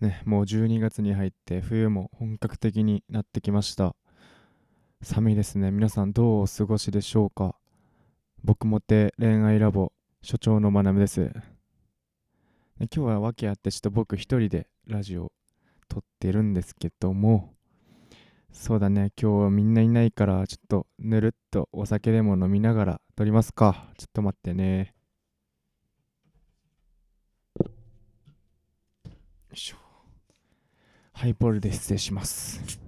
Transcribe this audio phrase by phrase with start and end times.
[0.00, 3.96] ね、もう12月に入って冬も本格的になってきました。
[5.02, 5.70] 寒いですね。
[5.70, 7.56] 皆さんどうお過ごしでしょうか？
[8.44, 11.20] 僕もて恋愛ラボ所長のまなむです。
[11.20, 11.32] ね
[12.80, 15.32] 今日は訳あってちょっと僕一人でラジオ
[15.88, 17.54] 撮ってるんですけども、
[18.52, 23.88] そうだね、今日はみんないないからちょっとぬるっとお酒でも飲みながら撮りますか。
[23.96, 24.92] ちょっと待ってね。
[27.60, 27.66] よ
[29.52, 29.85] いしょ。
[31.18, 32.78] ハイボールで失礼します。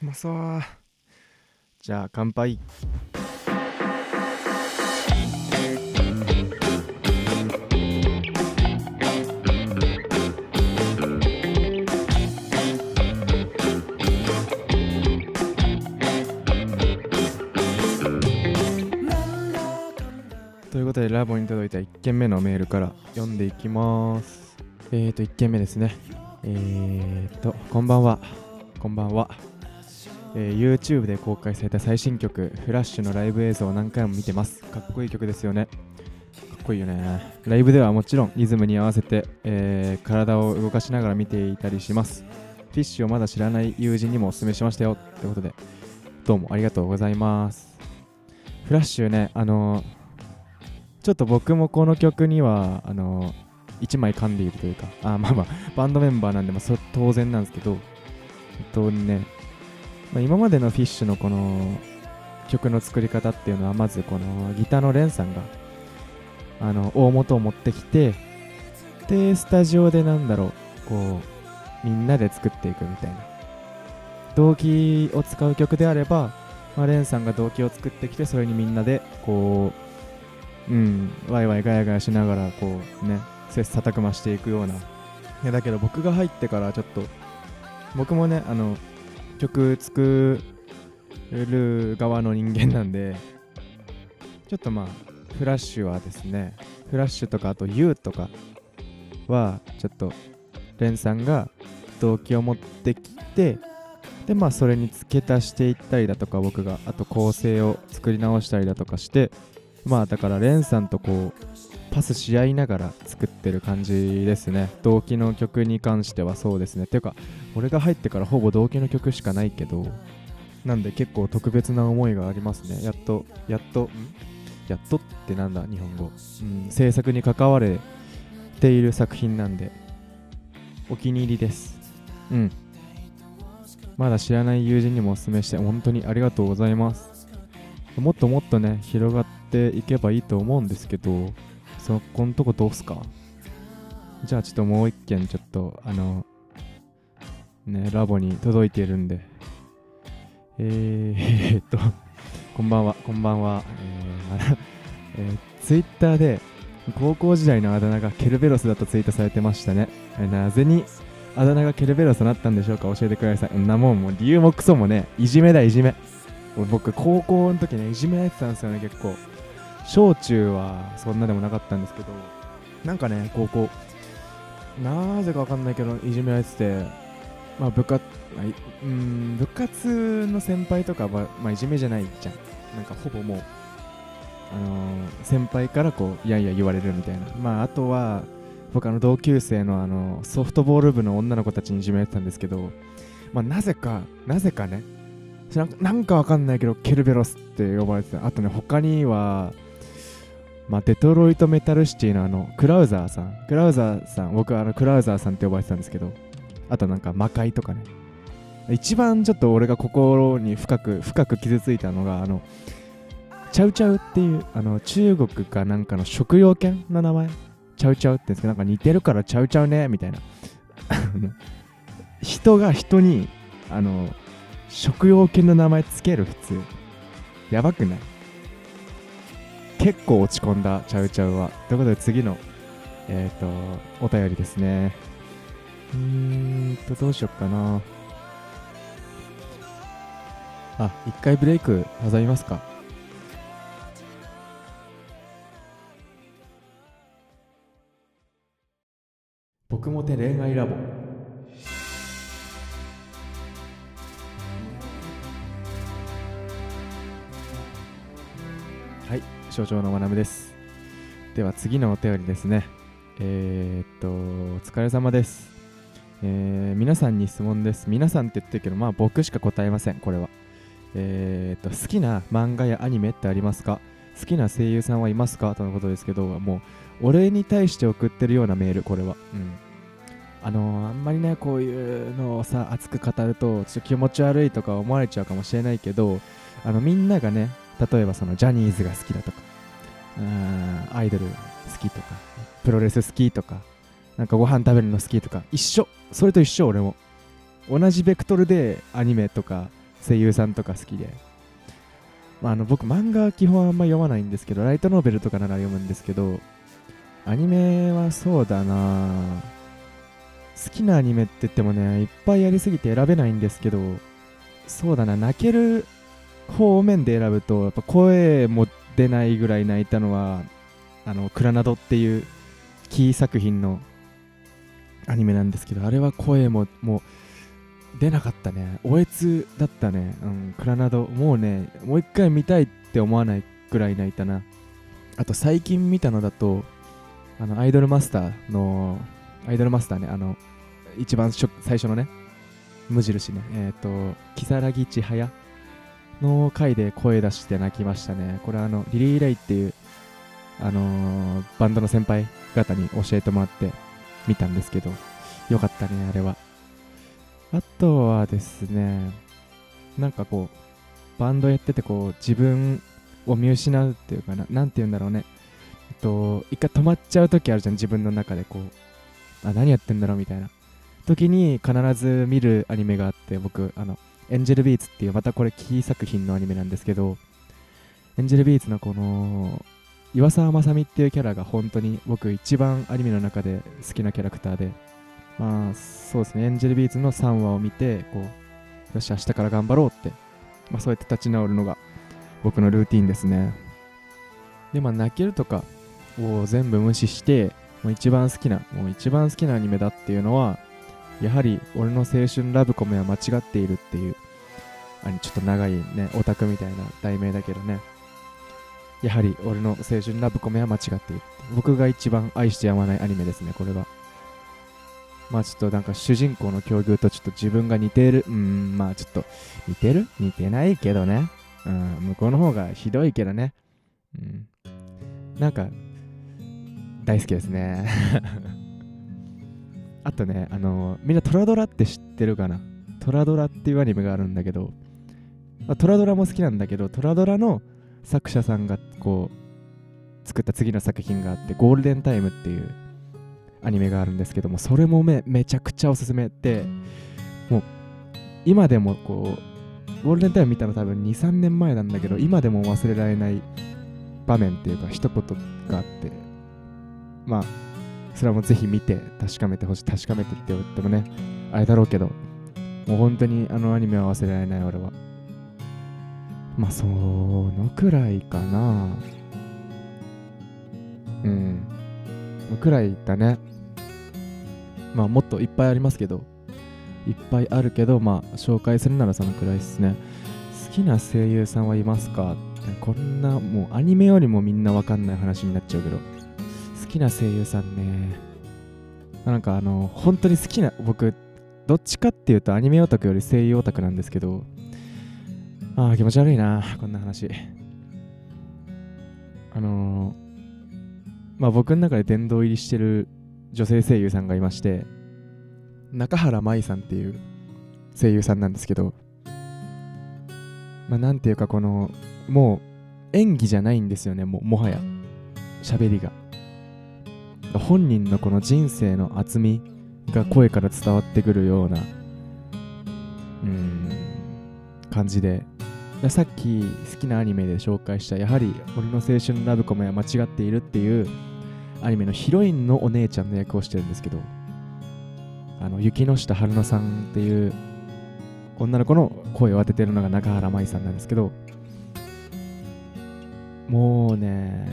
[0.00, 0.62] うまそう。
[1.80, 2.60] じゃあ乾杯。
[20.70, 24.56] ということでラボに届いた1件目のメールから読んでいきます。
[24.92, 25.96] えーと1件目ですね。
[26.44, 28.18] えーとこんばんは。
[28.78, 29.30] こんばんは。
[30.34, 35.70] えー YouTube で公開された最新曲「フラッシュのライブ映像を何回も見てますかっこいい曲ですよねか
[36.62, 42.24] っこいいよねライブではもちろんリズムに合わせて、えー体を動かしながら見ていたりします
[42.72, 45.54] フィッシュをまだ知らない友人にもお勧めしましたよってことで
[46.26, 47.78] どうもありがとうございます
[48.66, 49.97] フラッシュねあのー
[51.02, 53.34] ちょっと僕もこの曲にはあの
[53.80, 55.46] 1枚噛んでいるというかあまあまあ
[55.76, 57.80] バンドメンバーなんで、まあ、そ当然なんですけど本
[58.72, 59.26] 当にね
[60.12, 61.78] まあ、今までのフィッシュのこの
[62.48, 65.42] 曲の作り方っていうのはまずこのギターのレンさんが
[66.60, 68.14] あの大元を持ってきて
[69.06, 70.52] でスタジオでなんだろう
[70.88, 71.20] こ
[71.84, 73.16] うみんなで作っていくみたいな。
[74.34, 76.32] 動機を使う曲であれば、
[76.76, 79.87] まあ、レンさんが動機を作ってきてそれにみんなでこう
[80.70, 83.20] うんワイワイガヤガヤしながらこうね
[83.50, 84.74] 切磋琢磨していくような。
[84.74, 87.02] いやだけど僕が入ってからちょっと
[87.96, 88.76] 僕もねあの
[89.38, 90.40] 曲作
[91.30, 93.16] る側の人間なんで
[94.48, 94.86] ちょっとまあ
[95.38, 96.56] フラッシュはですね
[96.90, 98.28] フラッシュとかあと YOU とか
[99.28, 100.12] はちょっと
[100.78, 101.48] レンさんが
[102.00, 103.58] 動機を持ってきて
[104.26, 109.30] でまあそれに付け足していったりだとか僕があと構成を作り直したりだとかして
[109.88, 114.68] まあだからレンさんとこうパスし合いながら作ってる感じですね。
[114.82, 116.86] 動機の曲に関してはそうですね。
[116.86, 117.16] ていうか
[117.56, 119.86] 俺が入ってからほぼ同期の曲しかないけど
[120.64, 122.84] なんで結構特別な思いがありますね。
[122.84, 123.88] やっとやっと
[124.68, 126.12] やっとってなんだ日本語、
[126.42, 127.78] うん、制作に関われ
[128.60, 129.72] ている作品なんで
[130.90, 131.78] お気に入りです。
[132.30, 132.52] うん。
[133.96, 137.17] まだ知らない友人にもお勧めして本当にありがとうございます。
[138.00, 141.32] もっともっとね広がっていけばいいと思うんですけど
[141.78, 142.98] そこんとこどうすか？
[144.24, 146.26] じゃあちょっともう一件ちょっとあの
[147.68, 149.20] ね、ラボに届いているんで。
[150.58, 151.78] えー、 っと、
[152.56, 153.62] こんばんは、こんばんは。
[154.40, 154.56] えー、
[155.18, 156.40] えー、ツイッターで、
[156.98, 159.88] 高校時代のあだ名がケルベロスだとツイートされてましたね。
[160.18, 160.84] えーなぜに
[161.36, 163.56] あだ名がケルベロスとなったんでしょうか教えてください。
[163.56, 165.94] んなもん、もう理由もクソもね、いじめだ、いじめ。
[166.64, 169.14] 僕、高校の時ね、いじめられてたんですよね、結構。
[169.86, 172.08] 小中はそんなでもなかったんですけど、
[172.84, 173.68] なんかね、高校、
[174.82, 176.86] なぜかわかんないけど、いじめられてて、
[177.58, 178.04] まあ部活、
[178.36, 178.46] まあ
[178.82, 182.34] うん、部活の先輩とかは、まあ、いじめじゃないじゃん。
[182.76, 183.42] なんかほぼもう、
[184.52, 187.26] あのー先輩からこう、いやいや言われるみたいな。
[187.42, 188.22] まああとは、
[188.72, 192.70] 僕あの同級生のあのソフトボール部の女の子たちにいじめられてたんですけど、
[193.32, 194.82] まあなぜか、なぜかね、
[195.54, 198.26] なんかなんかわかんないけど、ケルベロスって呼ばれてた。
[198.26, 199.52] あとね、他には、
[200.68, 203.34] まあ、デトロイトメタルシティのあの、クラウザーさん。
[203.48, 206.12] クラウザーさん、僕はあの、クラウザーさんって呼ばれてたんですけど、
[206.68, 207.82] あとなんか魔界とかね
[208.70, 212.42] 一番ちょっと俺が心に深く深く傷ついたのがあの
[213.50, 217.28] チャウチャウっていうあの中国かなんかの食用犬の名前
[217.76, 220.18] チャウチャウって言うんですけどなんか似てるからチャウチャウねみたいな
[222.20, 223.28] 人が人に
[223.70, 224.08] あの
[224.68, 226.60] 食用犬の名前つける普通。
[227.50, 227.98] やばくない？
[229.78, 231.50] 結構落ち込んだチャウチャウは。
[231.68, 232.36] ということで次の
[233.08, 233.46] えっ、と
[234.04, 234.94] お便りですね。
[235.94, 237.80] うーんと、どうしよっかな。
[240.78, 242.60] あ、一回ブレイク挟みますか。
[249.70, 250.97] 僕もて恋愛ラボ。
[259.08, 260.52] はい所長のまなぶです。
[261.34, 262.66] では次のお便りですね。
[263.18, 265.48] えー、っとお疲れ様です。
[266.22, 267.88] えー、皆さんに質問です。
[267.88, 270.28] 皆さんって言ってるけどまあ僕しか答えませんこれは。
[270.94, 273.80] えー、っと好きな漫画やアニメってありますか？
[274.20, 275.54] 好きな声優さんはいますか？
[275.54, 276.60] とのことですけども
[277.00, 279.16] う俺に対して送ってるようなメールこれは。
[279.32, 279.52] うん。
[280.42, 286.20] あのー、あんまりねこういうのをさ熱く語るとちょっと気持ち悪いとか思われちゃうかもしれないけど
[286.62, 287.48] あのみんながね
[287.80, 289.38] 例えばそのジャニーズが好きだとか
[290.18, 291.30] うんアイドル好
[291.80, 292.06] きとか
[292.64, 293.60] プロレス好きとか
[294.16, 296.94] なんかご飯食べるの好きとか一緒それと一緒俺も。
[297.70, 299.68] 同じベクトルでアニメとか
[300.06, 301.08] 声優さんとか好きで。
[302.40, 306.38] まあ、あの僕漫画は基本あんま読まないんですけどライトノーベルとかなら読むんですけど
[307.26, 309.08] アニメはそうだな。
[310.64, 313.78] 好きなアニメって言ってもねいっぱいやりすぎて選べないんですけど
[314.66, 315.84] そうだな泣ける
[316.48, 318.66] 方面で選ぶとやっぱ声も
[318.96, 320.42] 出ないぐらい泣いたのは
[321.06, 322.24] あのクラナドっていう
[322.88, 323.80] キー作品の
[325.06, 327.02] アニメなんですけどあれは声ももう
[327.98, 328.78] 出なかったね。
[328.84, 330.14] おえつだったね。
[330.22, 331.02] うん、クラナド。
[331.06, 334.42] もうね、もう一回見たいって思わないくらい泣いたな。
[335.16, 336.64] あと最近見たのだと、
[337.40, 338.98] あの、アイドルマスターの、
[339.46, 340.36] アイドルマスターね、あの、
[340.96, 341.48] 一番最
[341.78, 342.08] 初のね、
[342.88, 345.30] 無印ね、えっ、ー、と、如月千早
[346.22, 348.40] の回で声出して泣きましたね。
[348.44, 349.74] これあの、リリー・レイっていう、
[350.60, 353.72] あのー、バンドの先輩方に教えてもらって
[354.26, 354.90] 見たんですけど、
[355.48, 356.36] よかったね、あれは。
[357.52, 359.10] あとはですね、
[359.96, 362.82] なんかこう、バンドやっててこう、自分
[363.26, 365.24] を見失うっていうかな、なんて言うんだろうね。
[365.90, 370.50] えっと、一回止まっちゃう時あるじゃん、自分の中でこう、あ、何やってんだろうみたいな。
[371.06, 373.98] 時に必ず見るアニメがあって、僕、あの、
[374.30, 377.16] エンジェルビーツっていう、またこれキー作品のアニメなんですけど、
[378.18, 379.64] エンジェルビーツのこの、
[380.14, 384.70] 岩沢雅美っていうキャラが本当に僕一番アニメの中で好きなキャラクターで、
[385.38, 388.24] まあ、そうですね、エンジェルビーツの3話を見て、こう、
[388.94, 390.10] よし、明日から頑張ろうって、
[390.70, 391.76] まあ、そうやって立ち直るのが
[392.42, 393.54] 僕のルーティンですね。
[394.72, 395.62] で、まあ、泣けるとか
[396.20, 397.52] を全部無視して、
[397.82, 400.58] もう一番好きな、もう一番好きなアニメだっていうのは、
[401.20, 404.16] やはり俺の青春ラブコメは間違っているっていう、
[405.04, 407.80] あちょっと長いね、オタクみたいな題名だけどね。
[409.02, 411.22] やはり俺の青春ラブコメは間違っている。
[411.54, 413.86] 僕が一番愛してやまないアニメですね、これは。
[415.30, 418.24] まあちょっとなんか主人公の境遇とちょっと自分が似ている。
[418.26, 419.24] うん、まあちょっと
[419.66, 420.08] 似てる？
[420.18, 421.28] 似てないけどね。
[421.66, 423.52] うん、向こうの方がひどいけどね。
[424.16, 424.48] うん。
[425.38, 425.66] なんか、
[427.04, 427.88] 大好きですね。
[430.08, 432.60] あとね、あのみんなトラドラって知ってるかな？
[433.00, 434.72] トラドラっていうアニメがあるんだけど、
[435.66, 437.62] まあ、トラドラも好きなんだけど、トラドラの
[438.02, 442.70] 作者さんがこう、作った次の作品があって、ゴールデンタイムっていう
[443.62, 446.64] アニメがあるんですけどもそれもめめちゃくちゃおすすめで
[447.50, 447.62] もう
[448.44, 453.42] 今でもこうゴールデンタイム見たの多分23年前なんだけど今でも忘れられない
[454.26, 455.24] 場面っていうか一言
[455.68, 456.12] があって
[457.26, 457.44] まあ
[458.14, 461.04] それはもうぜひ見て確かめてほしい確かめてって言ってもね
[461.52, 462.10] あれだろうけど
[462.86, 464.90] もう本当にあのアニメは忘れられない俺は。
[466.56, 468.88] まあそのくらいかな。
[471.22, 471.60] うん。
[472.60, 473.38] くらいだね。
[474.94, 476.24] まあもっといっぱいありますけど
[477.06, 479.94] いっぱいあるけどまあ紹介するならそのくらいですね。
[480.68, 482.36] 好きな声優さんはいますか？
[482.80, 486.17] こんなもうアニメよりもみんなわかんない話になっちゃうけど。
[486.88, 488.18] 好きな声優さんね。
[489.26, 491.12] なんかあの本当に好きな僕
[491.66, 494.42] どっちかっていうとアニメオタクより声優オタクなんですけど。
[495.76, 497.28] ああ気持ち悪いなこんな話。
[499.54, 500.16] あの、
[501.36, 503.06] まあ僕の中で殿堂入りしてる
[503.52, 504.86] 女性声優さんがいまして
[505.92, 507.20] 中原舞さんっていう
[507.94, 508.94] 声優さんなんですけど。
[510.88, 511.90] まあなんていうかこの
[512.30, 512.62] も
[513.12, 514.80] う演技じゃないんですよねももはや。
[515.62, 516.27] 喋りが。
[517.54, 519.62] 本人のこの人生の厚み
[520.12, 521.78] が声から伝わってくるような
[523.42, 523.90] うん
[524.90, 525.44] 感じで
[526.08, 526.62] さっき
[526.92, 531.08] 好きなアニメで紹介したやはり俺の青春ラブコメは間違っているっていう
[531.82, 534.18] アニメのヒロインのお姉ちゃんの役をしてるんですけど、
[535.60, 537.52] あの、雪下春乃さんっていう
[538.58, 541.30] 女の子の声を当ててるのが中原舞さんなんですけど、
[543.68, 544.66] もうね、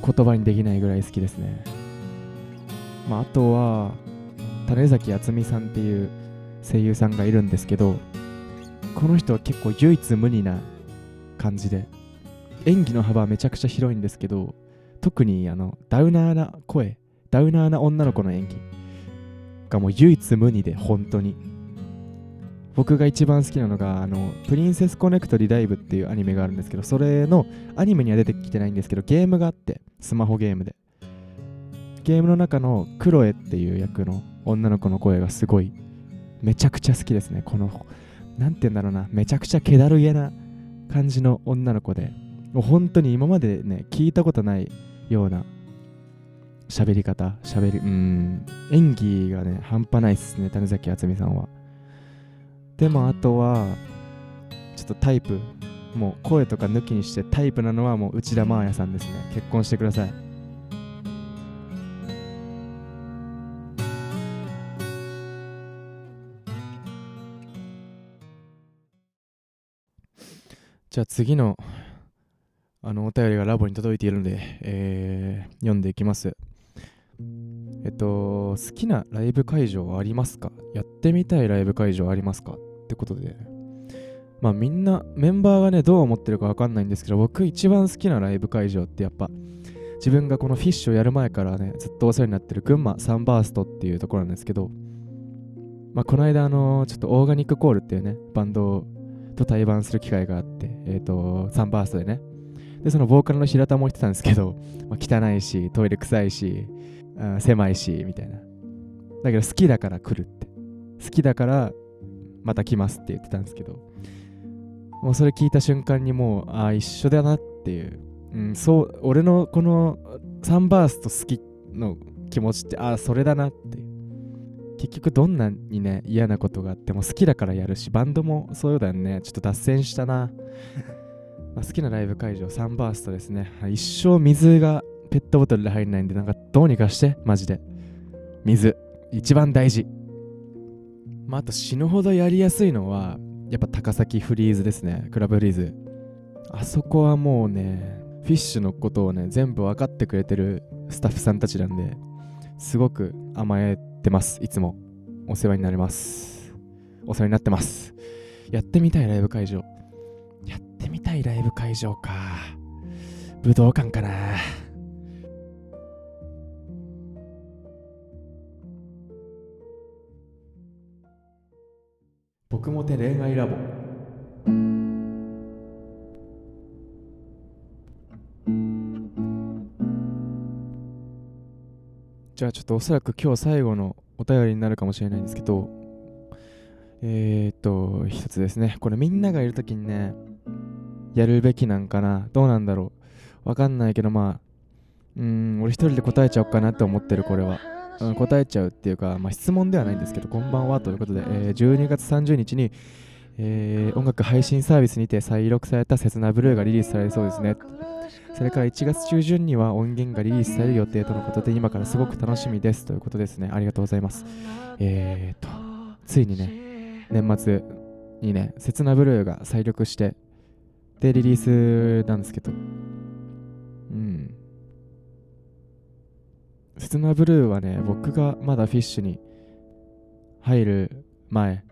[0.00, 1.64] 言葉にできないぐらい好きですね。
[3.08, 3.92] まあ、あとは
[4.66, 6.08] 種崎敦美さんっていう
[6.62, 7.96] 声優さんがいるんですけど
[8.94, 10.58] この人は結構唯一無二な
[11.36, 11.86] 感じで
[12.64, 14.54] 演技の幅はめちゃくちゃ広いんですけど
[15.02, 16.96] 特にあのダウナーな声
[17.30, 18.56] ダウナーな女の子の演技
[19.68, 21.36] がもう唯一無二で本当に
[22.74, 30.74] 僕が一番好きなのがあのプリンセスコネクトリダイブっていうアニメがあるんですけどそれのアニメには出てきてないんですけどゲームがあってスマホゲームで。
[32.02, 35.72] ゲームの中のクロエっていう役の女の子の声がすごい
[36.42, 37.40] めちゃくちゃ好きですね。
[37.42, 37.86] この
[38.36, 40.30] 何て言うんだろうなめちゃくちゃ気だるげな
[40.92, 42.12] 感じの女の子で。
[42.52, 44.70] もう本当に今までね聞いたことない
[45.08, 45.44] ような
[46.68, 51.48] 喋り方喋りうん演技がね半端ないっすね種崎敦美さんは。
[52.76, 53.66] でもあとは
[54.76, 55.38] ちょっとタイプ
[55.94, 59.12] もう声とか抜きにしてタイプなのはもう内田真彩さんですね。
[59.32, 60.12] 結婚してください。
[70.90, 71.56] じゃあ次の
[72.82, 76.36] あのお便りがラボに届いているので、えー、読んでいきます。
[77.84, 80.52] えっと、好きなライブ会場はありますか？
[80.74, 82.56] やってみたいライブ会場ありますか？
[82.84, 83.36] ってことで、
[84.40, 89.30] まあみんな、メンバーがね、どう思ってるかわかんないんですけど、僕一番好きなライブ会場ってやっぱ、
[89.96, 94.70] 自分がこのフィッシュをやる前からね、ずっとお世話になってる群馬サンバーストっていうところなんですけど、
[95.94, 98.84] まあこの間あの、ちょっとオーガニックコールっていうね、バンド
[99.34, 102.20] と対バンする機会があって、えっ、と、サンバーストでね。
[102.82, 104.56] で、そのボーカルの平田も言ってたんですけど、
[104.90, 106.66] まあ、汚いし、トイレ臭いし、
[107.18, 108.36] あ狭いし、みたいな。
[109.22, 110.46] だけど好きだから来るって。
[111.02, 111.72] 好きだから
[112.44, 113.80] また来ますって言ってたんですけど、
[115.02, 117.98] もうそれ聞いた瞬間にもう、ああ、一緒だなっていう。
[118.32, 119.98] うん、そう、俺のこの
[120.42, 121.40] サンバースト好き
[121.72, 121.96] の
[122.30, 123.94] 気持ちって、ああ、それだなって。
[124.84, 129.20] 結局どんなにね嫌なことがあっても好きだからやるしバンドもそうだよね。
[129.22, 130.30] ちょっと脱線したな。
[131.56, 133.50] ま好きなライブ会場サンバーストですね。
[133.70, 137.60] 一生水がペットボトルで入んないんでなんかどうにかしてマジで。
[138.44, 138.76] 水
[139.10, 139.86] 一番大事。
[141.26, 143.18] まああと死ぬほどやりやすいのは
[143.50, 145.74] やっぱ高崎フリーズですねクラブフリーズ
[146.50, 151.96] あそこはもうねフィッシュのことをね全部分かってくれてるスタッフさんたちなんで
[152.58, 154.38] すごく甘えてます。
[154.42, 154.76] いつも。
[155.26, 156.54] お世話になります。
[157.06, 157.94] お世話になってます。
[158.50, 159.62] やってみたいライブ会場。
[160.46, 162.12] やってみたいライブ会場か。
[163.42, 164.10] 武道館かな。
[172.64, 173.54] 僕もて恋愛ラボ。
[182.34, 185.68] じゃあちょっとおそらく今日最後のお便りになるかもしれないんですけど、
[187.02, 188.78] えー、っと、一つですね。
[188.80, 190.14] これみんながいるときにね、
[191.14, 192.30] やるべきなんかな？
[192.32, 192.92] どうなんだろ
[193.44, 193.48] う？
[193.50, 194.40] わかんないけど、まあ、
[195.18, 197.60] うん、俺一人で答えちゃおうかなって思ってる、これは。
[198.00, 202.72] うん、答えちゃうっていうか、まあ、質問ではないんですけど、こんばんはということで、えー、12月30日に、
[203.38, 207.56] えー、音楽配信サービスにて再録された「切なブルー」がリリースされそうですね。
[208.36, 213.50] それから1月中旬には音源がリリースされる予定とのことで今からすごく楽しみですということですね。
[213.52, 214.24] ありがとうございます。
[214.78, 215.48] えーと、
[216.06, 217.62] ついにね、年末
[218.20, 220.14] にね、切なブルーが再録して、
[221.00, 222.50] で、リリースなんですけど、
[226.84, 226.90] うん。
[226.90, 229.18] 切なブルーはね、僕がまだフィッシュに
[230.40, 231.64] 入る前、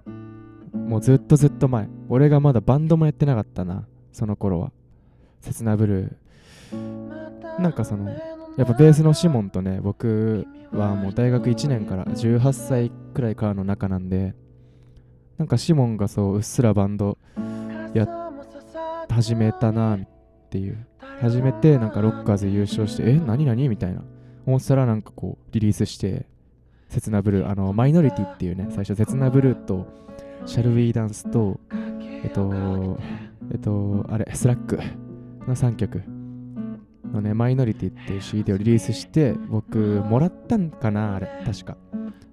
[0.72, 4.72] もうずっとずっと前、俺がまだバンドもやってなかったな、その頃は。
[5.42, 8.08] 切なブルーなんかその
[8.56, 14.34] やっぱベースのシモンとね僕はもう大学1年から18歳くらいからの仲なんで
[15.38, 17.18] なんかシモンがそううっすらバンド
[17.94, 18.06] や
[19.10, 20.08] 始めたなっ
[20.50, 20.86] ていう
[21.20, 24.02] 始めてなんかロッカーズで優勝してえ何何みたいな
[24.46, 26.26] 思ってたらなんかこうリリースして
[26.88, 29.86] 「切なブルー」あのマイノリティっていうね最初「切なブルー」と
[30.46, 31.60] 「シャルウィーダンスと」
[32.24, 32.98] えっと
[33.50, 34.78] えっとあれスラック
[35.46, 36.02] の3曲
[37.12, 41.76] のね、マイノリティっていう CD をリリースして、僕、もらったんかなあれ、確か。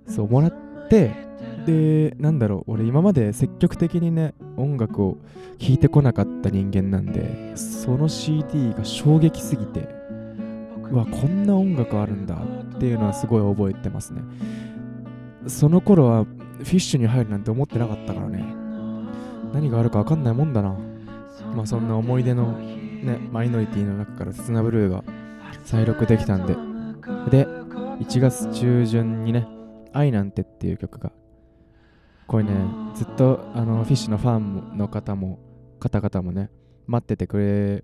[0.08, 1.14] そう、もらって、
[1.66, 5.18] で、なんだろう、俺今まで積極的にね、音楽を
[5.58, 9.99] 聴いてこなかった人間なんで、その CD が衝撃すぎて、う
[10.92, 14.22] わ、こんな音楽あるんだっていうのはすごい覚えてますね。
[15.48, 18.44] その頃はフィッシュに入るなんて思ってなかったからね。
[19.54, 20.76] 何があるか分かんないもんだな。
[21.56, 25.04] まあそんな思い出のね、マイノリティの中から切なブルーが
[25.64, 26.56] 再録できたんで。
[27.30, 27.48] で、
[28.00, 29.48] 1月中旬にね
[29.92, 31.12] 「愛なんて」っていう曲が
[32.28, 32.52] これね
[32.96, 35.40] ずっとあのフィッシュのファンの方も
[35.80, 36.50] 方々もね
[36.88, 37.84] 待っててくれ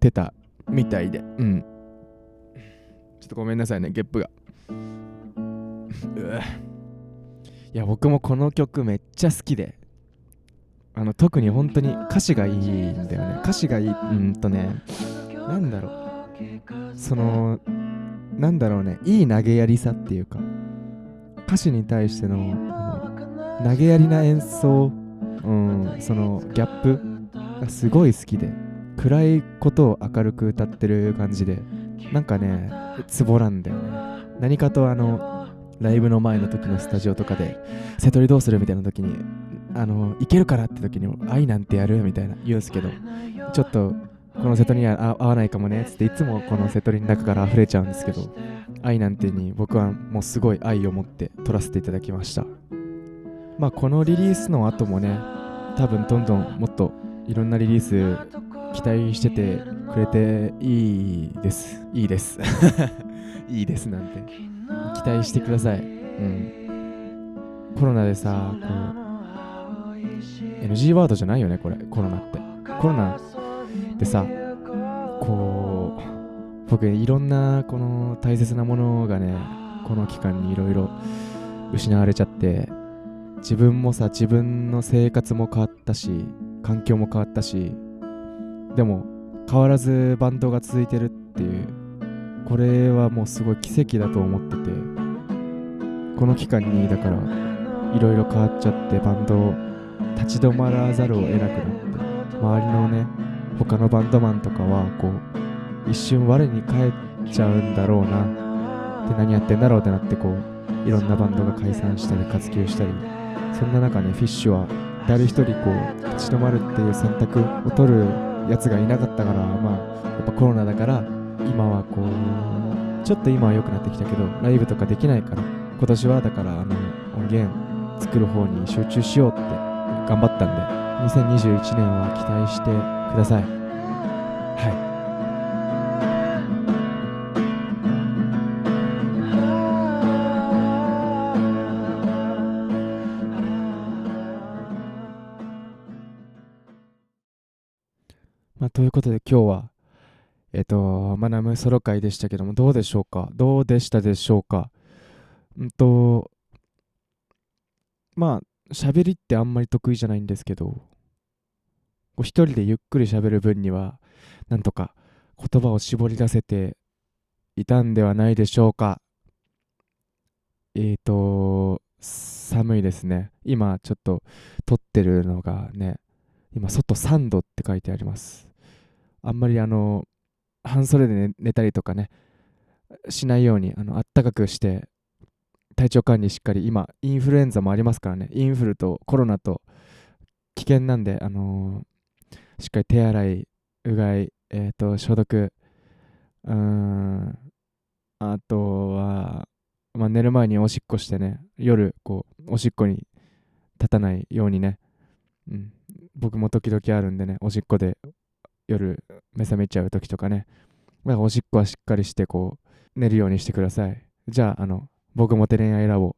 [0.00, 0.34] てた
[0.68, 1.64] みたいでうん
[3.22, 4.28] ちょっとごめんなさいねゲップが。
[7.72, 9.76] いや僕もこの曲めっちゃ好きで。
[10.94, 13.38] あの特に本当に歌詞がいいんだよね。
[13.42, 14.82] 歌詞がいいうんとね
[15.34, 16.96] なんだろう。
[16.96, 17.60] その
[18.36, 18.98] なんだろうね。
[19.04, 20.40] いい投げやりさっていうか。
[21.46, 22.56] 歌詞に対しての
[23.62, 24.90] 投げやりな演奏、
[25.44, 27.00] うん、そのギャップ
[27.60, 28.50] がすごい好きで。
[28.96, 31.62] 暗いことを明るく歌ってる感じで。
[32.12, 33.82] なんかねツボなんだよね。
[34.40, 35.48] 何かとあの
[35.80, 37.58] ライブの前の時のスタジオとかで
[37.98, 39.16] 瀬戸りどうするみたいな時に
[39.74, 42.90] あのいけるからって時に愛なんてやるみたいな言うんですけど
[43.52, 43.94] ちょっと
[44.34, 48.34] この瀬戸には合わないかもねっつっていつもこの瀬戸りの中から溢れちゃうんですけど
[48.82, 52.44] 愛なんてに僕はもうすごい愛を持って撮らせていただきました。
[53.58, 55.18] まあこのリリースの後もね
[55.76, 56.92] 多分どんどんもっと
[57.26, 58.16] いろんなリリース
[58.72, 61.80] 期待しててくれていいです。
[61.92, 62.40] いいです。
[63.48, 64.22] いいですなんて。
[65.02, 65.80] 期待してください。
[65.80, 66.62] うん。
[67.78, 68.66] コロナでさこ
[69.90, 71.76] う NG ワードじゃないよねこれ。
[71.90, 72.38] コロナって。
[72.80, 73.18] コロナ
[73.98, 74.24] でさ
[75.20, 79.36] こう僕いろんなこの大切なものがね
[79.86, 80.90] この期間にいろいろ
[81.72, 82.68] 失われちゃって
[83.38, 86.24] 自分もさ自分の生活も変わったし
[86.62, 87.74] 環境も変わったし
[88.74, 89.04] でも
[89.52, 91.68] 変わらずバンドが続いてるっていう
[92.48, 94.70] これはもうすごい奇跡だと思ってて
[96.18, 97.18] この期間にだから
[97.94, 99.54] いろいろ変わっちゃってバンドを
[100.16, 103.06] 立ち止まらざるを得なくなって周りのね
[103.58, 105.10] 他のバンドマンとかはこ
[105.86, 106.92] う一瞬我に返っ
[107.30, 108.22] ちゃうんだろうな
[109.04, 112.90] って何やってんだろうってなってこういろんなバンドが解散したり活休したり
[113.52, 114.66] そんな中ねフィッシュは
[115.06, 121.04] 誰一人こう立ち止まるっていう選択を取るやつがいなかったからまあやっぱコロナだから
[121.40, 125.42] 今はこうちょっと今は良くなってきたけどライブとかできないから
[125.78, 126.74] 今年はだからあの
[127.16, 127.50] 音源
[128.00, 129.40] 作る方に集中しようって
[130.08, 130.82] 頑張ったんで
[131.14, 132.66] 2021年は期待して
[133.14, 133.61] くださいはい。
[148.82, 149.70] ということで今日は
[150.52, 153.28] えっ、と、マナムソロ会でしたけども、どうでしょうか？
[153.32, 154.72] どうでしたでしょうか？
[155.56, 156.32] うんと、
[158.16, 160.82] まあ、喋りってあんまり得意じゃないんですけど、こ
[162.18, 164.00] う一人でゆっくり喋る分には、
[164.48, 164.96] なんとか
[165.38, 166.76] 言葉を絞り出せて
[167.54, 169.00] いたんではないでしょうか？
[170.74, 173.30] えーと、寒いですね。
[173.44, 174.24] 今ちょっと
[174.66, 176.00] 撮ってるのがね、
[176.52, 178.50] 今外3度って書いてあります。
[179.22, 180.06] あんまりあの、
[180.64, 182.10] 半袖で寝たりとかね、
[183.08, 184.88] しないように、あの、あったかくして
[185.74, 189.62] 体調管理しっかり今インフルエンザもありますからねインフルとコロナと
[190.54, 193.48] 危険なんであのー、しっかり手洗い
[193.84, 195.52] うがいえ、ー、と消毒
[196.44, 197.38] うん
[198.18, 199.48] あとは、
[199.94, 203.06] まあ、寝る前におしっこしてね夜こうおしっこに
[203.78, 204.78] 立たないようにね、
[205.50, 205.72] うん、
[206.14, 207.96] 僕も時々あるんでねおしっこで
[208.72, 209.04] 夜
[209.34, 210.46] 目覚めちゃう時とかね
[211.04, 216.16] だからおしっこはしっかりしてこう寝るようにしてくださいじゃああの僕もテ恋愛ラボ、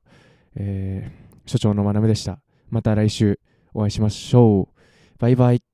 [0.56, 2.40] えー、所長のまなめでした。
[2.70, 3.40] また来週
[3.72, 5.18] お会いしましょう。
[5.18, 5.73] バイバイ。